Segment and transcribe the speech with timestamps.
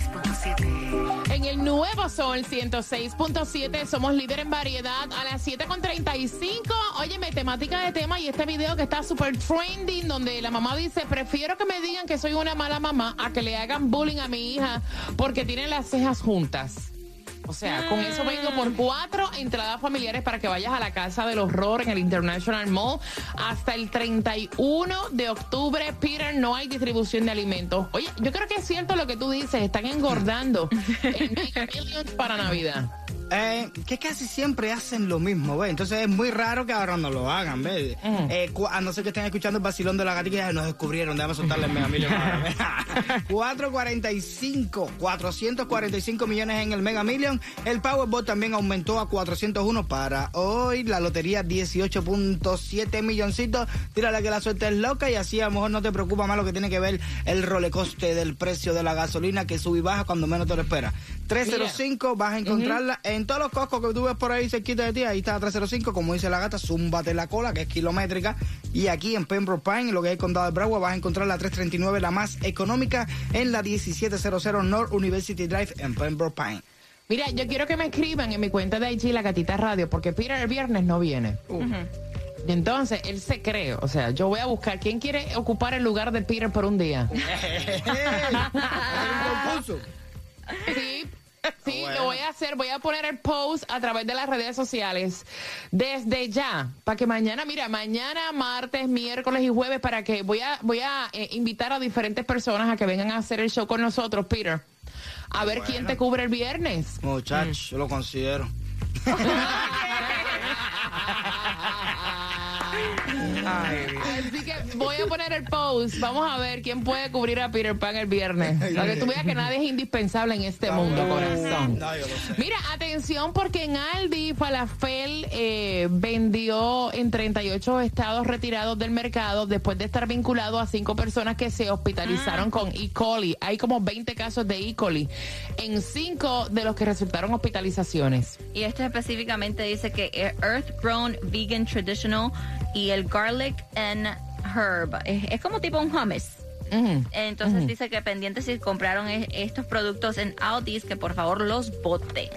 [0.41, 1.21] 106.7
[1.57, 3.85] nuevo Sol 106.7.
[3.85, 6.73] Somos líder en variedad a las 7.35.
[6.99, 11.05] Óyeme, temática de tema y este video que está súper trending, donde la mamá dice:
[11.07, 14.27] Prefiero que me digan que soy una mala mamá a que le hagan bullying a
[14.27, 14.81] mi hija
[15.15, 16.91] porque tienen las cejas juntas.
[17.47, 21.25] O sea, con eso vengo por cuatro entradas familiares para que vayas a la Casa
[21.25, 22.99] del Horror en el International Mall
[23.37, 25.93] hasta el 31 de octubre.
[25.99, 27.87] Peter, no hay distribución de alimentos.
[27.91, 30.69] Oye, yo creo que es cierto lo que tú dices, están engordando
[31.03, 31.33] en
[31.73, 33.00] Millions para Navidad.
[33.33, 35.69] Eh, que casi siempre hacen lo mismo, ¿ves?
[35.69, 37.95] Entonces es muy raro que ahora no lo hagan, ¿ves?
[38.03, 41.15] Eh, cu- a no ser que estén escuchando el vacilón de la gatita nos descubrieron,
[41.15, 42.55] déjame soltarle el mega millón ahora, ¿ves?
[43.29, 47.39] 445, 445 millones en el mega million.
[47.65, 50.83] El Powerball también aumentó a 401 para hoy.
[50.83, 53.67] La lotería 18.7 milloncitos.
[53.93, 56.37] Tírale que la suerte es loca y así a lo mejor no te preocupa más
[56.37, 59.81] lo que tiene que ver el rolecoste del precio de la gasolina que sube y
[59.81, 60.93] baja cuando menos te lo esperas.
[61.27, 64.93] 305 vas a encontrarla en todos los coscos que tú ves por ahí cerquita de
[64.93, 65.03] ti.
[65.03, 68.35] Ahí está 305, como dice la gata, zúmbate la cola, que es kilométrica.
[68.73, 71.27] Y aquí en Pembroke Pine, lo que es el condado de Broward, vas a encontrar
[71.27, 76.61] la 339, la más económica, en la 1700 North University Drive en Pembroke Pine.
[77.09, 80.13] Mira, yo quiero que me escriban en mi cuenta de IG La Gatita Radio, porque
[80.13, 81.37] Peter el viernes no viene.
[82.47, 85.83] Y entonces él se cree, o sea, yo voy a buscar quién quiere ocupar el
[85.83, 87.09] lugar de Peter por un día.
[90.73, 91.05] Sí,
[91.65, 92.55] sí, lo voy a hacer.
[92.55, 95.25] Voy a poner el post a través de las redes sociales
[95.71, 100.59] desde ya, para que mañana, mira, mañana, martes, miércoles y jueves, para que voy a
[100.61, 103.81] voy a eh, invitar a diferentes personas a que vengan a hacer el show con
[103.81, 104.61] nosotros, Peter.
[105.29, 107.01] A ver quién te cubre el viernes.
[107.01, 108.49] Muchachos, yo lo considero.
[113.45, 115.99] Así que voy a poner el post.
[115.99, 118.75] Vamos a ver quién puede cubrir a Peter Pan el viernes.
[118.75, 121.79] Para que tú veas que nadie es indispensable en este mundo, corazón.
[122.37, 129.77] Mira, atención porque en Aldi Falafel eh, vendió en 38 estados retirados del mercado después
[129.77, 132.89] de estar vinculado a cinco personas que se hospitalizaron con E.
[132.93, 133.35] coli.
[133.41, 134.75] Hay como 20 casos de E.
[134.75, 135.09] coli
[135.57, 138.39] en cinco de los que resultaron hospitalizaciones.
[138.53, 142.31] Y este específicamente dice que Earth Grown Vegan Traditional
[142.73, 144.07] y el Garlic and
[144.55, 144.95] Herb.
[145.05, 146.23] Es, es como tipo un hummus.
[147.11, 151.81] Entonces dice que pendientes si compraron es- estos productos en Aldi's que por favor los
[151.81, 152.29] boten.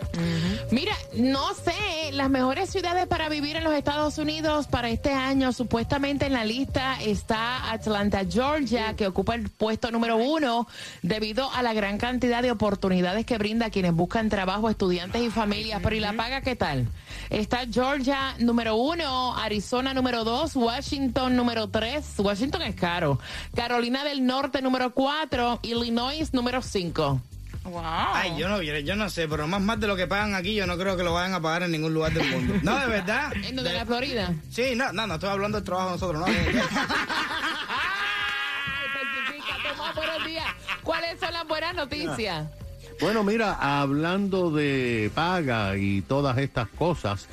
[0.72, 5.52] Mira, no sé, las mejores ciudades para vivir en los Estados Unidos para este año,
[5.52, 10.66] supuestamente en la lista está Atlanta, Georgia, que ocupa el puesto número uno
[11.02, 15.30] debido a la gran cantidad de oportunidades que brinda a quienes buscan trabajo, estudiantes y
[15.30, 15.78] familias.
[15.80, 16.88] Pero ¿y la paga qué tal?
[17.30, 23.18] Está Georgia número uno, Arizona número dos, Washington número tres, Washington es caro,
[23.54, 27.20] Carolina del Norte número cuatro, Illinois número cinco.
[27.64, 27.80] Wow.
[27.82, 30.54] Ay, yo no, yo, yo no sé, pero más más de lo que pagan aquí,
[30.54, 32.54] yo no creo que lo vayan a pagar en ningún lugar del mundo.
[32.62, 33.32] No, de verdad.
[33.42, 34.34] ¿En donde De- la Florida?
[34.50, 36.26] Sí, no, no, no estoy hablando del trabajo de nosotros, no.
[38.66, 40.44] Ay, buenos días.
[40.82, 42.46] ¿Cuáles son las buenas noticias?
[43.00, 47.26] Bueno, mira, hablando de paga y todas estas cosas,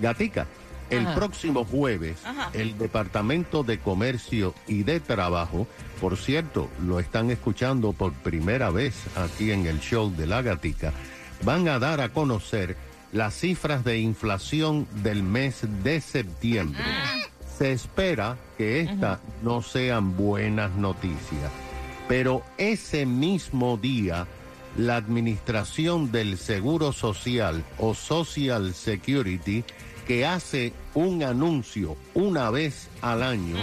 [0.00, 0.46] Gatica,
[0.90, 1.14] el Ajá.
[1.14, 2.16] próximo jueves,
[2.52, 5.66] el Departamento de Comercio y de Trabajo,
[6.00, 10.92] por cierto, lo están escuchando por primera vez aquí en el show de la Gatica,
[11.42, 12.76] van a dar a conocer
[13.12, 16.82] las cifras de inflación del mes de septiembre.
[17.56, 21.52] Se espera que estas no sean buenas noticias,
[22.08, 24.26] pero ese mismo día
[24.76, 29.64] la Administración del Seguro Social o Social Security,
[30.06, 33.56] que hace un anuncio una vez al año,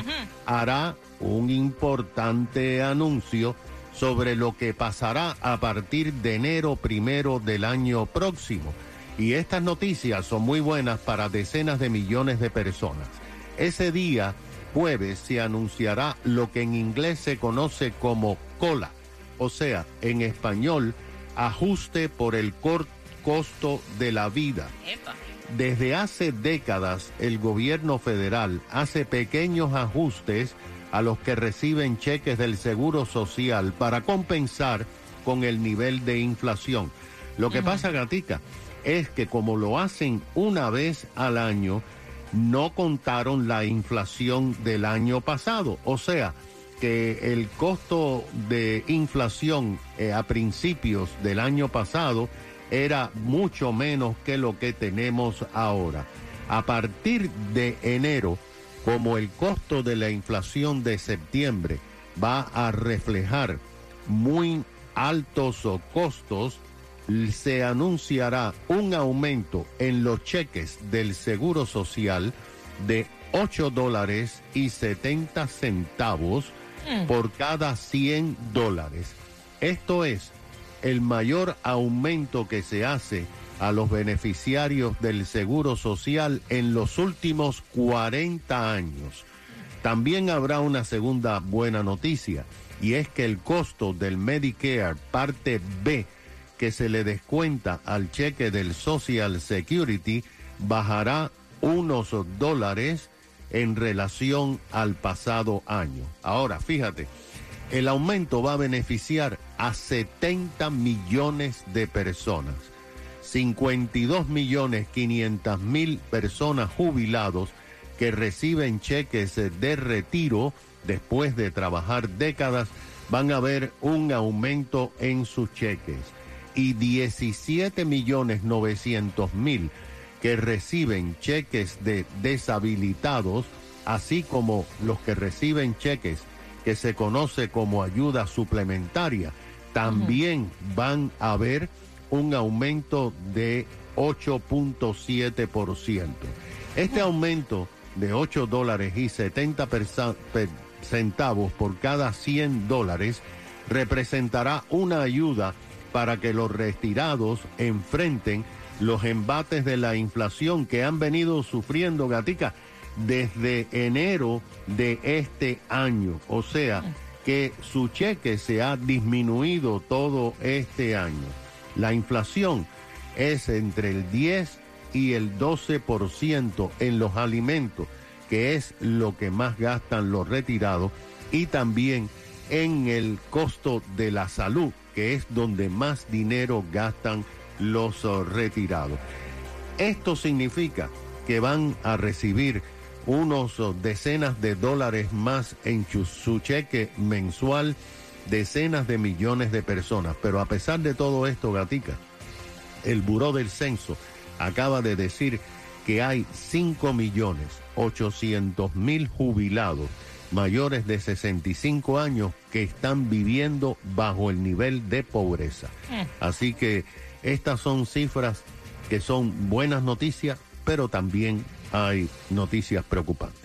[0.46, 3.56] hará un importante anuncio
[3.94, 8.74] sobre lo que pasará a partir de enero primero del año próximo.
[9.18, 13.08] Y estas noticias son muy buenas para decenas de millones de personas.
[13.58, 14.34] Ese día,
[14.74, 18.90] jueves, se anunciará lo que en inglés se conoce como cola
[19.42, 20.94] o sea, en español,
[21.36, 22.54] ajuste por el
[23.24, 24.68] costo de la vida.
[25.58, 30.54] Desde hace décadas, el gobierno federal hace pequeños ajustes
[30.92, 34.86] a los que reciben cheques del Seguro Social para compensar
[35.26, 36.92] con el nivel de inflación.
[37.40, 38.42] Lo que pasa, Gatica,
[38.84, 41.82] es que como lo hacen una vez al año,
[42.32, 45.80] no contaron la inflación del año pasado.
[45.84, 46.36] O sea,
[46.82, 52.28] que el costo de inflación eh, a principios del año pasado
[52.72, 56.08] era mucho menos que lo que tenemos ahora.
[56.50, 58.40] A partir de enero,
[58.84, 61.78] como el costo de la inflación de septiembre
[62.22, 63.60] va a reflejar
[64.08, 64.64] muy
[64.96, 65.62] altos
[65.94, 66.58] costos,
[67.32, 72.34] se anunciará un aumento en los cheques del Seguro Social
[72.88, 76.52] de 8 dólares y 70 centavos
[77.08, 79.14] por cada 100 dólares.
[79.60, 80.32] Esto es
[80.82, 83.26] el mayor aumento que se hace
[83.60, 89.24] a los beneficiarios del Seguro Social en los últimos 40 años.
[89.84, 92.46] También habrá una segunda buena noticia
[92.82, 96.06] y es que el costo del Medicare parte B
[96.58, 100.24] que se le descuenta al cheque del Social Security
[100.60, 103.10] bajará unos dólares
[103.52, 106.04] en relación al pasado año.
[106.24, 107.08] Ahora, fíjate,
[107.72, 112.56] el aumento va a beneficiar a 70 millones de personas,
[113.22, 117.50] 52 millones 500 mil personas jubilados
[117.98, 120.54] que reciben cheques de retiro
[120.86, 122.68] después de trabajar décadas,
[123.10, 126.00] van a ver un aumento en sus cheques.
[126.56, 129.70] Y 17 millones 900 mil
[130.22, 133.46] que reciben cheques de deshabilitados,
[133.86, 136.20] así como los que reciben cheques
[136.64, 139.34] que se conoce como ayuda suplementaria,
[139.74, 141.70] también van a ver
[142.12, 146.08] un aumento de 8.7%.
[146.76, 149.68] Este aumento de 8 dólares y 70
[150.82, 153.22] centavos por cada 100 dólares
[153.70, 155.56] representará una ayuda
[155.92, 158.46] para que los retirados enfrenten
[158.82, 162.54] los embates de la inflación que han venido sufriendo Gatica
[162.98, 166.20] desde enero de este año.
[166.28, 166.84] O sea,
[167.24, 171.28] que su cheque se ha disminuido todo este año.
[171.76, 172.66] La inflación
[173.16, 174.60] es entre el 10
[174.94, 177.88] y el 12% en los alimentos,
[178.30, 180.92] que es lo que más gastan los retirados,
[181.32, 182.10] y también
[182.50, 189.00] en el costo de la salud, que es donde más dinero gastan los uh, retirados.
[189.78, 190.90] Esto significa
[191.28, 192.62] que van a recibir
[193.06, 197.76] unos uh, decenas de dólares más en su, su cheque mensual,
[198.30, 200.16] decenas de millones de personas.
[200.22, 201.94] Pero a pesar de todo esto, Gatica,
[202.84, 203.98] el Buró del Censo
[204.40, 205.40] acaba de decir
[205.86, 209.90] que hay 5 millones 800 mil jubilados
[210.32, 215.68] mayores de 65 años que están viviendo bajo el nivel de pobreza.
[216.20, 216.86] Así que
[217.24, 218.44] estas son cifras
[218.90, 223.42] que son buenas noticias, pero también hay noticias preocupantes.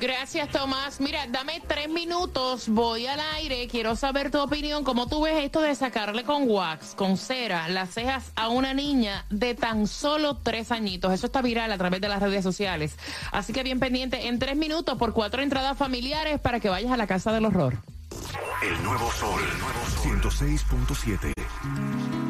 [0.00, 1.00] Gracias, Tomás.
[1.00, 4.84] Mira, dame tres minutos, voy al aire, quiero saber tu opinión.
[4.84, 9.26] ¿Cómo tú ves esto de sacarle con wax, con cera, las cejas a una niña
[9.28, 11.12] de tan solo tres añitos?
[11.12, 12.96] Eso está viral a través de las redes sociales.
[13.32, 16.96] Así que bien pendiente, en tres minutos por cuatro entradas familiares para que vayas a
[16.96, 17.78] la casa del horror.
[18.62, 19.80] El nuevo sol, el nuevo
[20.20, 20.20] sol.
[20.20, 22.27] 106.7.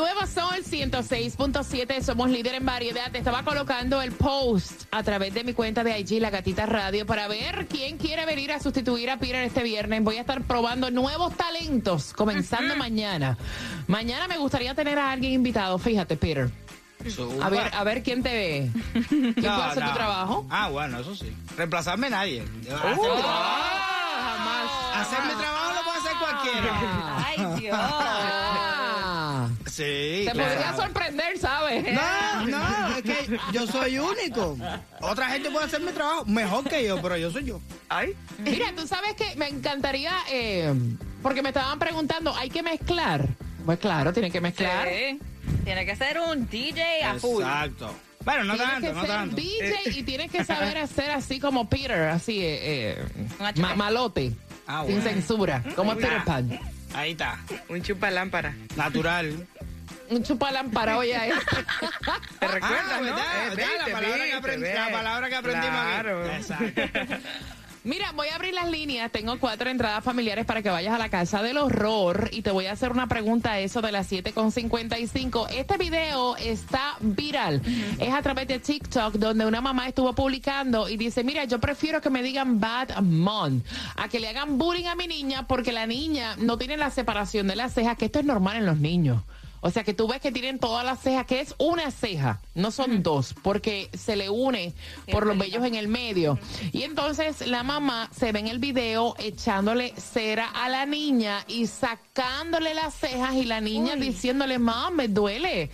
[0.00, 3.10] Nuevo Sol 106.7 somos líder en variedad.
[3.12, 7.04] Te estaba colocando el post a través de mi cuenta de IG, La Gatita Radio,
[7.04, 10.02] para ver quién quiere venir a sustituir a Peter este viernes.
[10.02, 13.36] Voy a estar probando nuevos talentos comenzando mañana.
[13.88, 16.50] Mañana me gustaría tener a alguien invitado, fíjate, Peter.
[17.42, 18.70] A ver, a ver quién te ve.
[19.06, 20.46] ¿Quién puede hacer tu trabajo?
[20.48, 21.30] Ah, bueno, eso sí.
[21.58, 22.42] Reemplazarme nadie.
[22.42, 27.26] Uh, Hacer mi trabajo- ah, Hacer mi trabajo lo puede hacer cualquiera.
[27.26, 27.78] Ay, Dios.
[29.80, 30.24] Sí.
[30.26, 30.50] te claro.
[30.50, 31.84] podría sorprender, ¿sabes?
[31.94, 34.56] No, no, es que yo soy único.
[35.00, 37.60] Otra gente puede hacer mi trabajo mejor que yo, pero yo soy yo.
[38.38, 40.72] Mira, tú sabes que me encantaría, eh,
[41.22, 43.26] porque me estaban preguntando, ¿hay que mezclar?
[43.64, 44.88] Pues claro, tiene que mezclar.
[44.88, 45.18] Sí.
[45.64, 47.42] Tiene que ser un DJ a full.
[47.42, 47.94] Exacto.
[48.24, 49.36] Bueno, no Tienes tanto, que no ser tanto.
[49.36, 53.04] DJ y tienes que saber hacer así como Peter, así, eh, eh,
[53.58, 54.32] ma- malote,
[54.66, 56.60] Ah, sin censura, como Peter Pan.
[56.94, 57.38] Ahí está.
[57.68, 58.54] Un chupalámpara.
[58.76, 59.46] Natural.
[60.10, 61.32] Un chupalámpara, oye, eh.
[62.40, 63.02] ¿Te recuerdas, Ah, no?
[63.04, 63.46] ¿verdad?
[63.46, 63.68] Eh, ¿verdad?
[63.78, 64.74] la, palabra que viste, ve.
[64.74, 65.90] la palabra que aprendimos aquí.
[65.92, 66.26] Claro.
[66.26, 66.82] Exacto.
[67.82, 69.10] Mira, voy a abrir las líneas.
[69.10, 72.66] Tengo cuatro entradas familiares para que vayas a la casa del horror y te voy
[72.66, 75.48] a hacer una pregunta a eso de las 7.55.
[75.50, 77.62] Este video está viral.
[77.98, 82.02] Es a través de TikTok donde una mamá estuvo publicando y dice, mira, yo prefiero
[82.02, 83.62] que me digan bad mom
[83.96, 87.46] a que le hagan bullying a mi niña porque la niña no tiene la separación
[87.46, 89.22] de las cejas, que esto es normal en los niños.
[89.60, 92.70] O sea que tú ves que tienen todas las cejas, que es una ceja, no
[92.70, 94.72] son dos, porque se le une
[95.12, 96.38] por los vellos en el medio.
[96.72, 101.66] Y entonces la mamá se ve en el video echándole cera a la niña y
[101.66, 105.70] sacándole las cejas y la niña diciéndole, mam, me duele,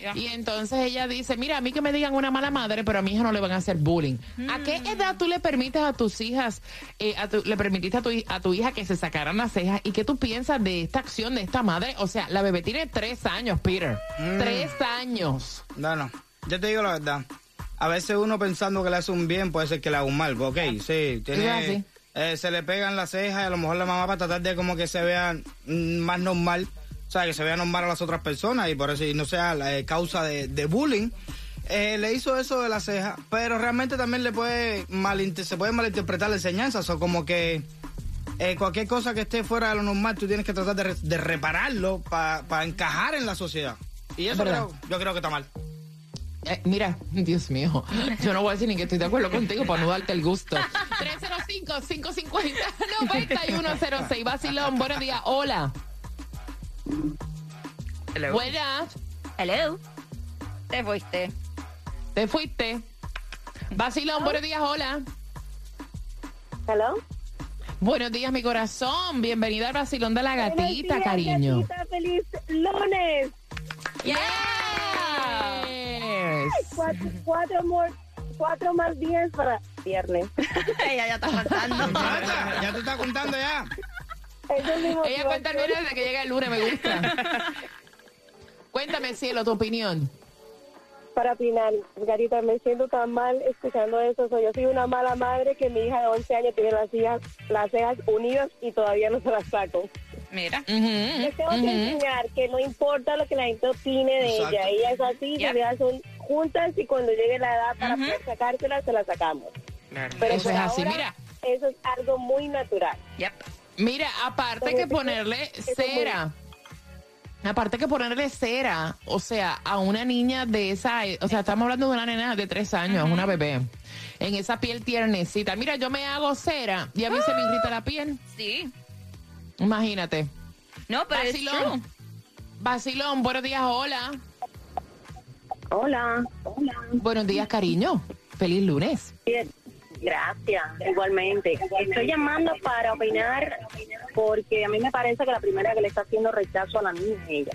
[0.00, 0.12] ya.
[0.16, 3.02] Y entonces ella dice, mira, a mí que me digan una mala madre, pero a
[3.02, 4.16] mi hija no le van a hacer bullying.
[4.50, 6.62] ¿A qué edad tú le permites a tus hijas,
[6.98, 9.80] eh, a tu- le permitiste a tu, a tu hija que se sacaran las cejas?
[9.84, 11.94] ¿Y qué tú piensas de esta acción de esta madre?
[11.98, 13.98] O sea, la bebé tiene tres años, Peter.
[14.16, 15.62] Tres años.
[15.76, 16.10] No, no.
[16.48, 17.26] Yo te digo la verdad.
[17.78, 20.16] A veces uno pensando que le hace un bien puede ser que le haga un
[20.16, 20.40] mal.
[20.40, 21.22] Ok, sí.
[21.22, 24.40] Tiene, eh, se le pegan las cejas y a lo mejor la mamá para tratar
[24.40, 25.34] de como que se vea
[25.66, 26.66] mm, más normal.
[27.08, 29.26] O sea, que se vea normal a las otras personas y por eso y no
[29.26, 31.10] sea la eh, causa de, de bullying.
[31.68, 34.86] Eh, le hizo eso de la ceja, pero realmente también le puede
[35.44, 36.80] se puede malinterpretar la enseñanza.
[36.80, 37.62] O como que
[38.44, 40.96] eh, cualquier cosa que esté fuera de lo normal, tú tienes que tratar de, re-
[41.00, 43.76] de repararlo para encajar en la sociedad.
[44.16, 44.44] Y eso
[44.88, 45.46] yo creo que está mal.
[46.44, 47.84] Eh, mira, Dios mío,
[48.20, 50.22] yo no voy a decir ni que estoy de acuerdo contigo para no darte el
[50.22, 50.56] gusto.
[52.96, 55.72] 305-550-9106, Basilón, buenos días, hola.
[58.14, 58.32] Hello.
[58.32, 58.88] Buenas,
[59.38, 59.78] Hello.
[60.68, 61.30] Te fuiste.
[62.14, 62.80] te fuiste.
[63.76, 65.00] Basilón, buenos días, hola.
[66.66, 66.94] ¿Hello?
[67.82, 69.20] Buenos días, mi corazón.
[69.22, 71.66] Bienvenida al Basilón de la Gatita, cariño.
[71.90, 73.30] feliz lunes.
[74.04, 74.16] Yes.
[76.76, 77.92] Cuatro, cuatro, more-
[78.38, 80.26] cuatro más días para viernes.
[80.88, 82.00] Ella ya está contando.
[82.62, 83.64] Ya te está contando ya.
[84.56, 87.02] Eso es mi Ella cuenta el viernes desde que llega el lunes, me gusta.
[88.70, 90.08] Cuéntame, cielo, tu opinión.
[91.14, 94.28] Para opinar, Garita, me siento tan mal escuchando eso.
[94.28, 97.20] So, yo soy una mala madre que mi hija de 11 años tiene las cejas,
[97.50, 99.88] las cejas unidas y todavía no se las saco.
[100.30, 100.60] Mira.
[100.60, 104.56] Ujú, Les tengo que enseñar que no importa lo que la gente opine de Exacto.
[104.56, 104.68] ella.
[104.70, 105.48] Ella es así, Yep.
[105.50, 109.48] sus cejas son juntas y cuando llegue la edad para poder sacárselas, se las sacamos.
[109.90, 110.16] Claro.
[110.18, 111.14] Pero Eso es así, ahora, mira.
[111.42, 112.96] Eso es algo muy natural.
[113.18, 113.32] Yep.
[113.76, 116.30] Mira, aparte que ponerle cera.
[117.44, 121.88] Aparte que ponerle cera, o sea, a una niña de esa, o sea, estamos hablando
[121.88, 123.60] de una nena de tres años, una bebé,
[124.20, 125.56] en esa piel tiernecita.
[125.56, 128.18] Mira, yo me hago cera y a mí se me irrita la piel.
[128.36, 128.70] Sí.
[129.58, 130.26] Imagínate.
[130.88, 131.80] No, pero es Vacilón.
[131.80, 131.92] true.
[132.60, 134.12] Vacilón, buenos días, hola.
[135.70, 136.24] Hola.
[136.44, 136.74] Hola.
[136.92, 138.00] Buenos días, cariño.
[138.38, 139.14] Feliz lunes.
[139.26, 139.50] Bien,
[140.02, 141.58] Gracias, igualmente.
[141.78, 143.56] Estoy llamando para opinar
[144.14, 146.92] porque a mí me parece que la primera que le está haciendo rechazo a la
[146.92, 147.52] niña es ella.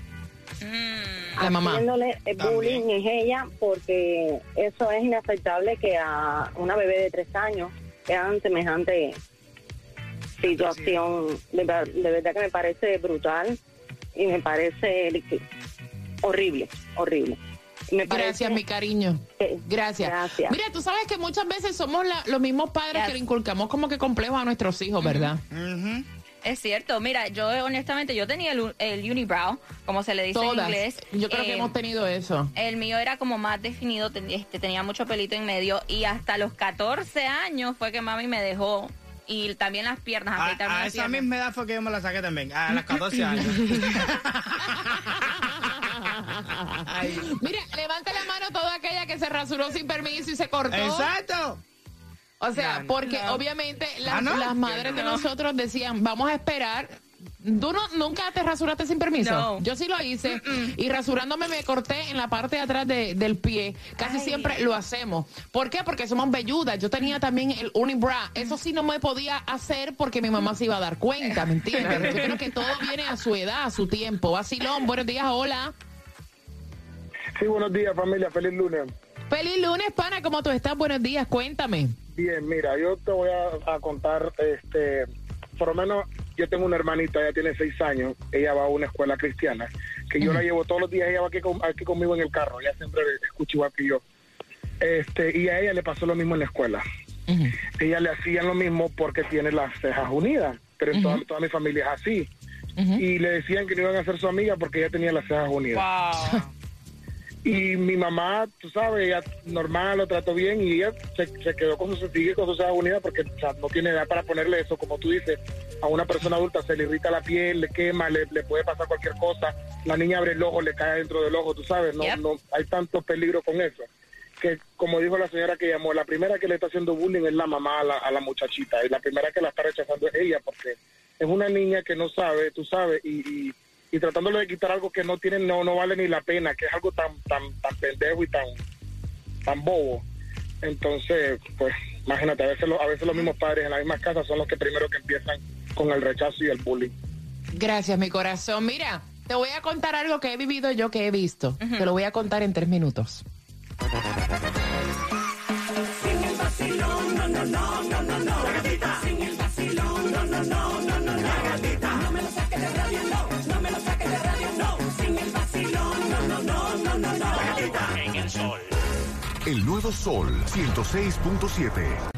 [0.62, 1.72] Mm, La mamá.
[1.74, 7.28] Haciéndole el bullying es ella porque eso es inaceptable que a una bebé de tres
[7.36, 7.72] años
[8.10, 9.14] hagan semejante
[10.42, 11.28] situación.
[11.52, 13.58] De, ver- de verdad que me parece brutal
[14.16, 15.24] y me parece
[16.22, 17.38] horrible, horrible.
[17.92, 19.18] Me Gracias, mi cariño.
[19.68, 20.10] Gracias.
[20.10, 20.52] Gracias.
[20.52, 23.88] Mira, tú sabes que muchas veces somos la- los mismos padres que le inculcamos como
[23.88, 25.38] que complejos a nuestros hijos, ¿verdad?
[25.52, 26.04] Ujú.
[26.44, 27.00] Es cierto.
[27.02, 30.98] Mira, yo honestamente, yo tenía el, el unibrow, como se le dice en inglés.
[31.12, 32.50] Yo creo que Eh, hemos tenido eso.
[32.56, 36.38] El mío era como más definido, ten- este, tenía mucho pelito en medio y hasta
[36.38, 38.90] los 14 años fue que mami me dejó
[39.30, 41.22] y también las piernas, A, afeitarme a las esa piernas.
[41.22, 43.46] misma edad fue que yo me la saqué también, a los 14 años.
[47.42, 50.76] Mira, levanta la mano toda aquella que se rasuró sin permiso y se cortó.
[50.76, 51.58] Exacto.
[52.40, 53.34] O sea, No, porque no.
[53.34, 54.38] obviamente las, Ah, ¿no?
[54.38, 56.88] las madres de nosotros decían, vamos a esperar.
[57.44, 59.32] ¿Tú no, nunca te rasuraste sin permiso?
[59.32, 59.60] No.
[59.62, 60.42] Yo sí lo hice.
[60.76, 63.76] Y rasurándome me corté en la parte de atrás de- del pie.
[63.96, 64.24] Casi Ay.
[64.24, 65.26] siempre lo hacemos.
[65.52, 65.84] ¿Por qué?
[65.84, 66.78] Porque somos velludas.
[66.78, 68.32] Yo tenía también el unibra.
[68.36, 71.54] Eso sí no me podía hacer porque mi mamá se iba a dar cuenta, ¿me
[71.54, 72.14] entiendes?
[72.16, 74.32] Yo creo que todo viene a su edad, a su tiempo.
[74.32, 75.74] Vacilón, buenos días, hola.
[77.40, 78.92] Sí, buenos días familia, feliz lunes.
[79.30, 80.76] Feliz lunes, pana, ¿cómo tú estás?
[80.78, 81.88] Buenos días, cuéntame.
[82.16, 85.06] Bien, mira, yo te voy a, a contar, este,
[85.58, 86.06] por lo menos
[86.38, 89.68] yo tengo una hermanita, ella tiene seis años, ella va a una escuela cristiana,
[90.10, 92.32] que yo la llevo todos los días, ella va aquí, con- aquí conmigo en el
[92.32, 94.02] carro, ella siempre escucha igual que yo.
[94.80, 96.84] Este, y a ella le pasó lo mismo en la escuela.
[97.80, 101.50] Ella le hacían lo mismo porque tiene las cejas unidas, pero en toda, toda mi
[101.50, 102.30] familia es así.
[103.02, 105.50] Y le decían que no iban a ser su amiga porque ella tenía las cejas
[105.50, 105.84] unidas.
[106.32, 106.42] Wow.
[107.48, 111.78] Y mi mamá, tú sabes, ella normal, lo trató bien y ella se, se quedó
[111.78, 114.60] con su sigue con su ceja unida porque o sea, no tiene edad para ponerle
[114.60, 115.40] eso, como tú dices,
[115.82, 118.86] a una persona adulta se le irrita la piel, le quema, le, le puede pasar
[118.88, 119.56] cualquier cosa,
[119.86, 122.18] la niña abre el ojo, le cae dentro del ojo, tú sabes, no, Yep.
[122.18, 123.84] no hay tanto peligro con eso.
[124.42, 127.34] Que como dijo la señora que llamó, la primera que le está haciendo bullying es
[127.34, 130.16] la mamá a la, a la muchachita y la primera que la está rechazando es
[130.16, 130.72] ella porque
[131.18, 133.54] es una niña que no sabe, tú sabes, y, y,
[133.92, 136.66] y tratándole de quitar algo que no tiene, no, no vale ni la pena, que
[136.66, 138.46] es algo tan, tan, tan pendejo y tan,
[139.46, 140.04] tan bobo.
[140.62, 141.74] Entonces, pues,
[142.06, 144.48] imagínate, a veces, lo- a veces los mismos padres en la misma casa son los
[144.48, 145.40] que primero que empiezan
[145.76, 146.90] con el rechazo y el bullying.
[147.54, 148.66] Gracias, mi corazón.
[148.66, 151.58] Mira, te voy a contar algo que he vivido yo, que he visto.
[151.58, 153.24] Te lo voy a contar en tres minutos.
[156.04, 158.57] Sin el vacilón, no, no, no,
[169.48, 172.17] El nuevo Sol 106.7.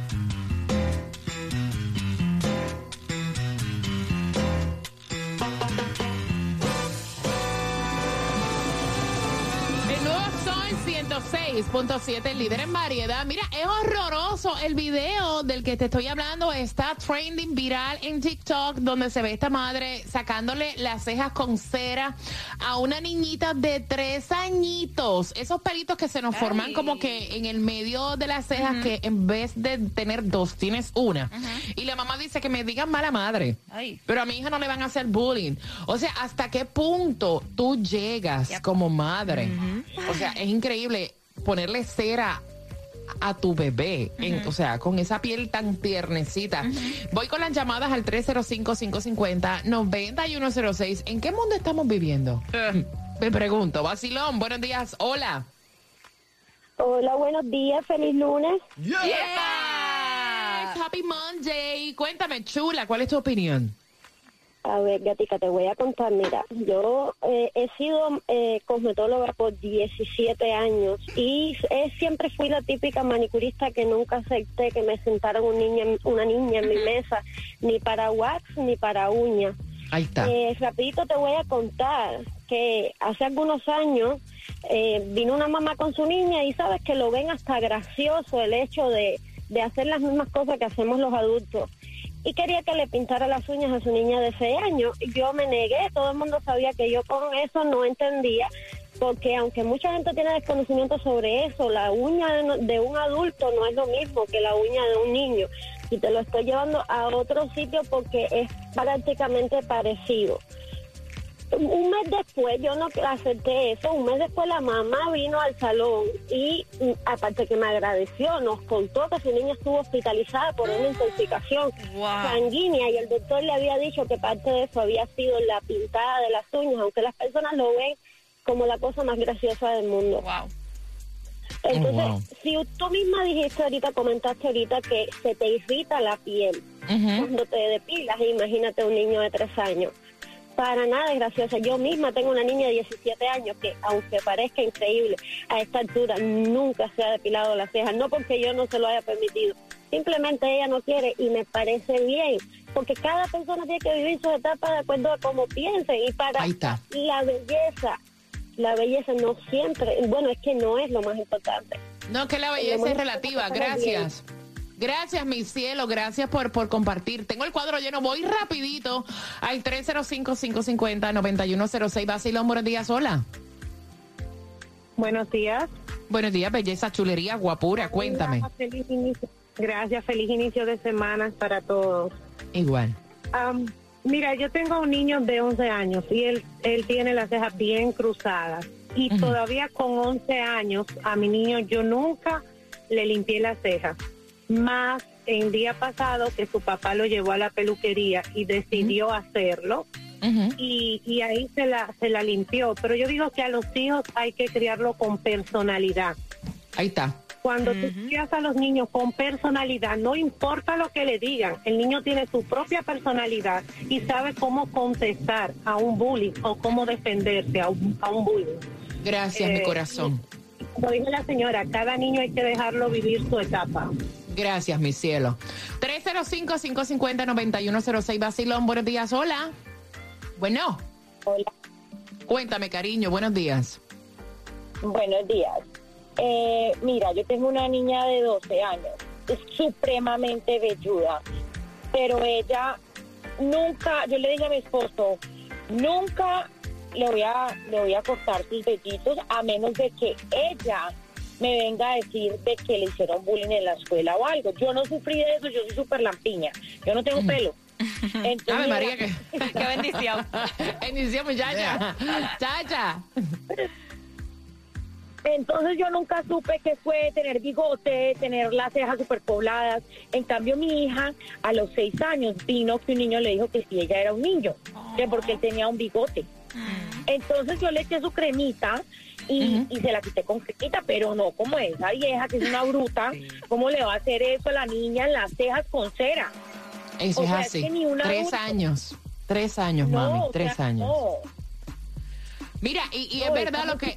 [11.64, 13.26] 106.7, líder en variedad.
[13.26, 16.54] Mira, es horroroso el video del que te estoy hablando.
[16.54, 22.16] Está trending viral en TikTok, donde se ve esta madre sacándole las cejas con cera
[22.60, 25.34] a una niñita de tres añitos.
[25.36, 29.00] Esos pelitos que se nos forman como que en el medio de las cejas, que
[29.04, 31.30] en vez de tener dos, tienes una.
[31.76, 33.58] Y la mamá dice que me digan mala madre.
[33.70, 34.00] Ay.
[34.06, 35.56] Pero a mi hija no le van a hacer bullying.
[35.88, 39.52] O sea, ¿hasta qué punto tú llegas como madre?
[40.10, 42.42] O sea, es increíble ponerle cera
[43.22, 46.64] a tu bebé, en- o sea, con esa piel tan tiernecita.
[47.12, 51.04] Voy con las llamadas al 305-550-9106.
[51.06, 52.42] ¿En qué mundo estamos viviendo?
[53.20, 55.46] Me pregunto, Basilón, buenos días, hola.
[56.78, 58.62] Hola, buenos días, feliz lunes.
[58.78, 58.96] Yes,
[60.82, 61.94] Happy Monday.
[61.96, 63.74] Cuéntame, chula, ¿cuál es tu opinión?
[64.64, 66.12] A ver, Gatica, te voy a contar.
[66.12, 72.62] Mira, yo eh, he sido eh, cosmetóloga por 17 años y eh, siempre fui la
[72.62, 77.24] típica manicurista que nunca acepté que me sentara un niña, una niña en mi mesa,
[77.62, 79.56] ni para wax ni para uñas.
[79.92, 80.30] Ahí está.
[80.30, 84.20] Eh, rapidito te voy a contar que hace algunos años
[84.70, 88.54] eh, vino una mamá con su niña y sabes que lo ven hasta gracioso el
[88.54, 89.20] hecho de,
[89.50, 91.70] de hacer las mismas cosas que hacemos los adultos.
[92.24, 94.98] Y quería que le pintara las uñas a su niña de 6 años.
[95.16, 98.48] Yo me negué, todo el mundo sabía que yo con eso no entendía,
[99.00, 103.66] porque aunque mucha gente tiene desconocimiento sobre eso, la uña de, de un adulto no
[103.66, 105.48] es lo mismo que la uña de un niño.
[105.90, 110.40] Y te lo estoy llevando a otro sitio porque es prácticamente parecido.
[111.52, 116.06] Un mes después, yo no acepté eso, un mes después la mamá vino al salón
[116.30, 120.90] y mm, aparte que me agradeció, nos contó que su niña estuvo hospitalizada por una
[120.90, 121.72] intoxicación
[122.24, 126.22] sanguínea y el doctor le había dicho que parte de eso había sido la pintada
[126.22, 127.96] de las uñas, aunque las personas lo ven
[128.44, 130.22] como la cosa más graciosa del mundo.
[131.64, 132.22] Entonces, Oh, wow.
[132.42, 137.58] si tú misma dijiste ahorita, comentaste ahorita que se te irrita la piel cuando te
[137.58, 139.92] depilas, imagínate un niño de tres años.
[140.60, 141.58] Para nada es graciosa.
[141.60, 145.16] Yo misma tengo una niña de 17 años que, aunque parezca increíble,
[145.48, 147.96] a esta altura nunca se ha depilado las cejas.
[147.96, 149.56] No porque yo no se lo haya permitido.
[149.90, 152.40] Simplemente ella no quiere y me parece bien.
[152.74, 155.98] Porque cada persona tiene que vivir su etapa de acuerdo a cómo piense.
[155.98, 156.78] Y para Ahí está.
[156.90, 157.98] la belleza,
[158.58, 161.80] la belleza no siempre, bueno, es que no es lo más importante.
[162.12, 163.48] No, que la belleza es relativa.
[163.48, 164.26] Gracias.
[164.80, 165.88] Gracias, mi cielo.
[165.88, 167.28] Gracias por, por compartir.
[167.28, 168.00] Tengo el cuadro lleno.
[168.00, 169.04] Voy rapidito
[169.42, 172.06] al 305-550-9106.
[172.06, 172.90] Basilón, buenos días.
[172.90, 173.26] Hola.
[174.96, 175.70] Buenos días.
[176.08, 177.90] Buenos días, belleza, chulería, guapura.
[177.90, 178.40] Cuéntame.
[178.40, 182.14] Gracias, feliz inicio, gracias, feliz inicio de semana para todos.
[182.54, 182.96] Igual.
[183.34, 183.66] Am,
[184.06, 187.92] mira, yo tengo un niño de 11 años y él, él tiene las cejas bien
[187.92, 188.66] cruzadas.
[188.96, 192.42] Y todavía con 11 años, a mi niño yo nunca
[192.90, 193.98] le limpié las cejas.
[194.50, 199.86] Más el día pasado que su papá lo llevó a la peluquería y decidió hacerlo.
[200.58, 202.74] y, y ahí se la, se la limpió.
[202.82, 206.18] Pero yo digo que a los hijos hay que criarlo con personalidad.
[206.76, 207.16] Ahí está.
[207.42, 211.78] Cuando tú crías a los niños con personalidad, no importa lo que le digan, el
[211.78, 217.62] niño tiene su propia personalidad y sabe cómo contestar a un bullying o cómo defenderse
[217.62, 218.58] a un, a un bullying.
[219.06, 220.20] Gracias, mi Eh, corazón.
[220.74, 223.90] Como dijo la señora, cada niño hay que dejarlo vivir su etapa.
[224.36, 225.38] Gracias, mi cielo.
[225.82, 228.20] 305-550-9106.
[228.20, 229.14] Basilón, buenos días.
[229.14, 229.52] Hola.
[230.40, 230.80] Bueno.
[231.26, 231.52] Hola.
[232.26, 233.10] Cuéntame, cariño.
[233.10, 233.82] Buenos días.
[234.82, 235.60] Buenos días.
[236.22, 238.92] Eh, mira, yo tengo una niña de 12 años,
[239.28, 241.22] es supremamente velluda,
[241.94, 242.78] pero ella
[243.40, 245.18] nunca, yo le dije a mi esposo,
[245.70, 246.50] nunca
[246.94, 250.90] le voy a, le voy a cortar sus vellitos a menos de que ella
[251.40, 254.54] me venga a decir de que le hicieron bullying en la escuela o algo.
[254.56, 256.52] Yo no sufrí de eso, yo soy súper lampiña,
[256.86, 257.54] yo no tengo pelo.
[258.14, 259.10] Entonces, Ave María, que...
[259.54, 260.26] Qué bendición.
[260.82, 261.96] bendición, muchacha.
[262.40, 263.02] Chacha.
[265.24, 269.84] Entonces yo nunca supe que fue tener bigote, tener las cejas súper pobladas.
[270.12, 273.66] En cambio mi hija a los seis años vino que un niño le dijo que
[273.70, 274.56] si ella era un niño,
[274.96, 276.26] que porque él tenía un bigote.
[277.08, 278.82] Entonces yo le eché su cremita
[279.28, 282.64] y, y se la quité con cremita, pero no como esa vieja que es una
[282.64, 283.12] bruta.
[283.48, 286.32] ¿Cómo le va a hacer eso a la niña en las cejas con cera?
[287.00, 287.62] Eso O es sea, así.
[287.64, 288.96] que ni un Tres años.
[289.28, 290.20] Tres años, No, mami.
[290.28, 290.88] o Tres sea, años.
[290.88, 291.16] no.
[292.62, 293.96] Mira, y, y es verdad lo que...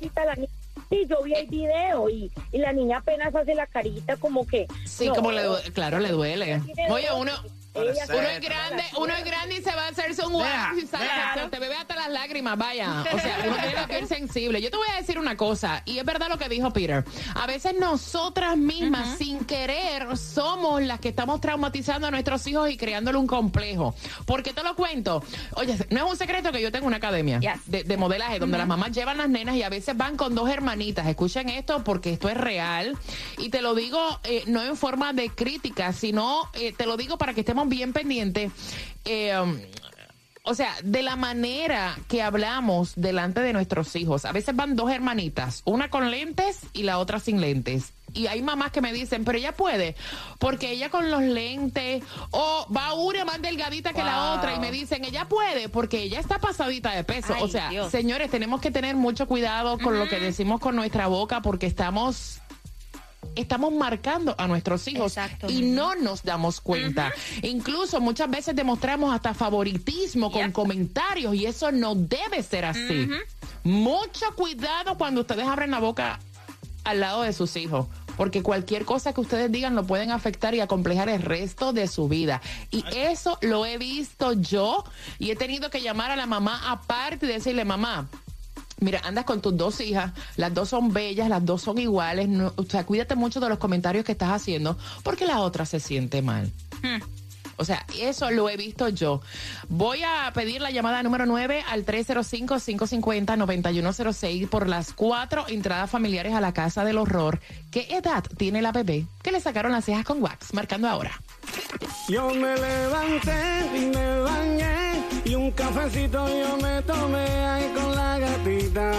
[0.90, 4.66] Sí, yo vi el video y, y la niña apenas hace la carita como que...
[4.84, 6.60] Sí, no, como le duele, claro, le duele.
[6.90, 7.32] Oye, uno,
[7.74, 11.06] ella- uno es grande, uno es grande y se va a hacerse un y sale,
[11.42, 13.04] se te bebe hasta las lágrimas, vaya.
[13.12, 14.60] O sea, uno tiene la piel sensible.
[14.60, 17.04] Yo te voy a decir una cosa, y es verdad lo que dijo Peter.
[17.34, 22.76] A veces nosotras mismas, sin querer, somos las que estamos traumatizando a nuestros hijos y
[22.76, 23.94] creándole un complejo.
[24.26, 25.22] ¿Por qué te lo cuento?
[25.54, 28.66] Oye, no es un secreto que yo tengo una academia de, de modelaje donde las
[28.66, 31.06] mamás llevan las nenas y a veces van con dos hermanitas.
[31.06, 32.96] Escuchen esto porque esto es real.
[33.38, 37.18] Y te lo digo eh, no en forma de crítica, sino eh, te lo digo
[37.18, 38.52] para que estemos bien pendientes.
[39.04, 39.56] Eh, um,
[40.44, 44.24] o sea, de la manera que hablamos delante de nuestros hijos.
[44.24, 47.92] A veces van dos hermanitas, una con lentes y la otra sin lentes.
[48.14, 49.96] Y hay mamás que me dicen, pero ella puede,
[50.38, 54.70] porque ella con los lentes, o va una más delgadita que la otra, y me
[54.70, 57.32] dicen, ella puede, porque ella está pasadita de peso.
[57.34, 57.90] Ay, o sea, Dios.
[57.90, 62.41] señores, tenemos que tener mucho cuidado con lo que decimos con nuestra boca, porque estamos
[63.36, 65.16] estamos marcando a nuestros hijos
[65.48, 67.12] y no nos damos cuenta.
[67.42, 73.08] Incluso muchas veces demostramos hasta favoritismo con comentarios y eso no debe ser así.
[73.64, 76.18] Mucho cuidado cuando ustedes abren la boca
[76.84, 77.86] al lado de sus hijos.
[78.16, 82.08] Porque cualquier cosa que ustedes digan lo pueden afectar y acomplejar el resto de su
[82.08, 82.42] vida.
[82.70, 84.84] Y eso lo he visto yo
[85.18, 88.08] y he tenido que llamar a la mamá aparte y decirle, mamá,
[88.82, 92.52] Mira, andas con tus dos hijas, las dos son bellas, las dos son iguales, no-
[92.56, 96.22] o sea, cuídate mucho de los comentarios que estás haciendo porque la otra se siente
[96.22, 96.50] mal.
[97.58, 99.20] O sea, eso lo he visto yo.
[99.68, 106.40] Voy a pedir la llamada número 9 al 305-550-9106 por las cuatro entradas familiares a
[106.40, 107.40] la casa del horror.
[107.70, 110.54] ¿Qué edad tiene la bebé que le sacaron las cejas con wax?
[110.54, 111.12] Marcando ahora.
[112.08, 114.81] Yo me levanté y me bañé
[115.42, 118.92] un cafecito yo me tomé ahí con la gatita.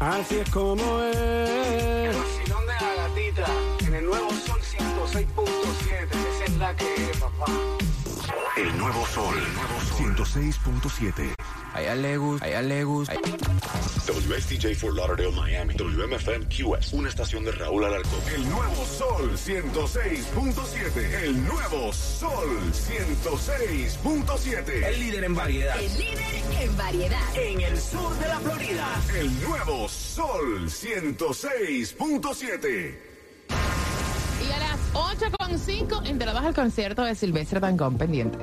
[0.00, 1.16] Así es como es.
[1.16, 3.46] El vacilón de la gatita
[3.86, 5.26] en el nuevo Sol 106.7.
[6.34, 7.52] Esa es la que es, papá.
[8.56, 10.16] El nuevo sol, sol.
[10.16, 11.34] 106.7.
[11.72, 13.14] A ella le gusta, a ella le gusta.
[13.14, 15.74] WSTJ for Lauderdale, Miami.
[15.74, 16.92] WMFM QS.
[16.92, 18.20] Una estación de Raúl Alarcón.
[18.34, 21.22] El nuevo sol 106.7.
[21.22, 24.86] El nuevo sol 106.7.
[24.86, 25.78] El líder en variedad.
[25.78, 27.36] El líder en variedad.
[27.36, 29.00] En el sur de la Florida.
[29.16, 33.07] El nuevo sol 106.7.
[34.48, 38.38] Y a las 8.5 entradas al concierto de Silvestre Dangón pendiente.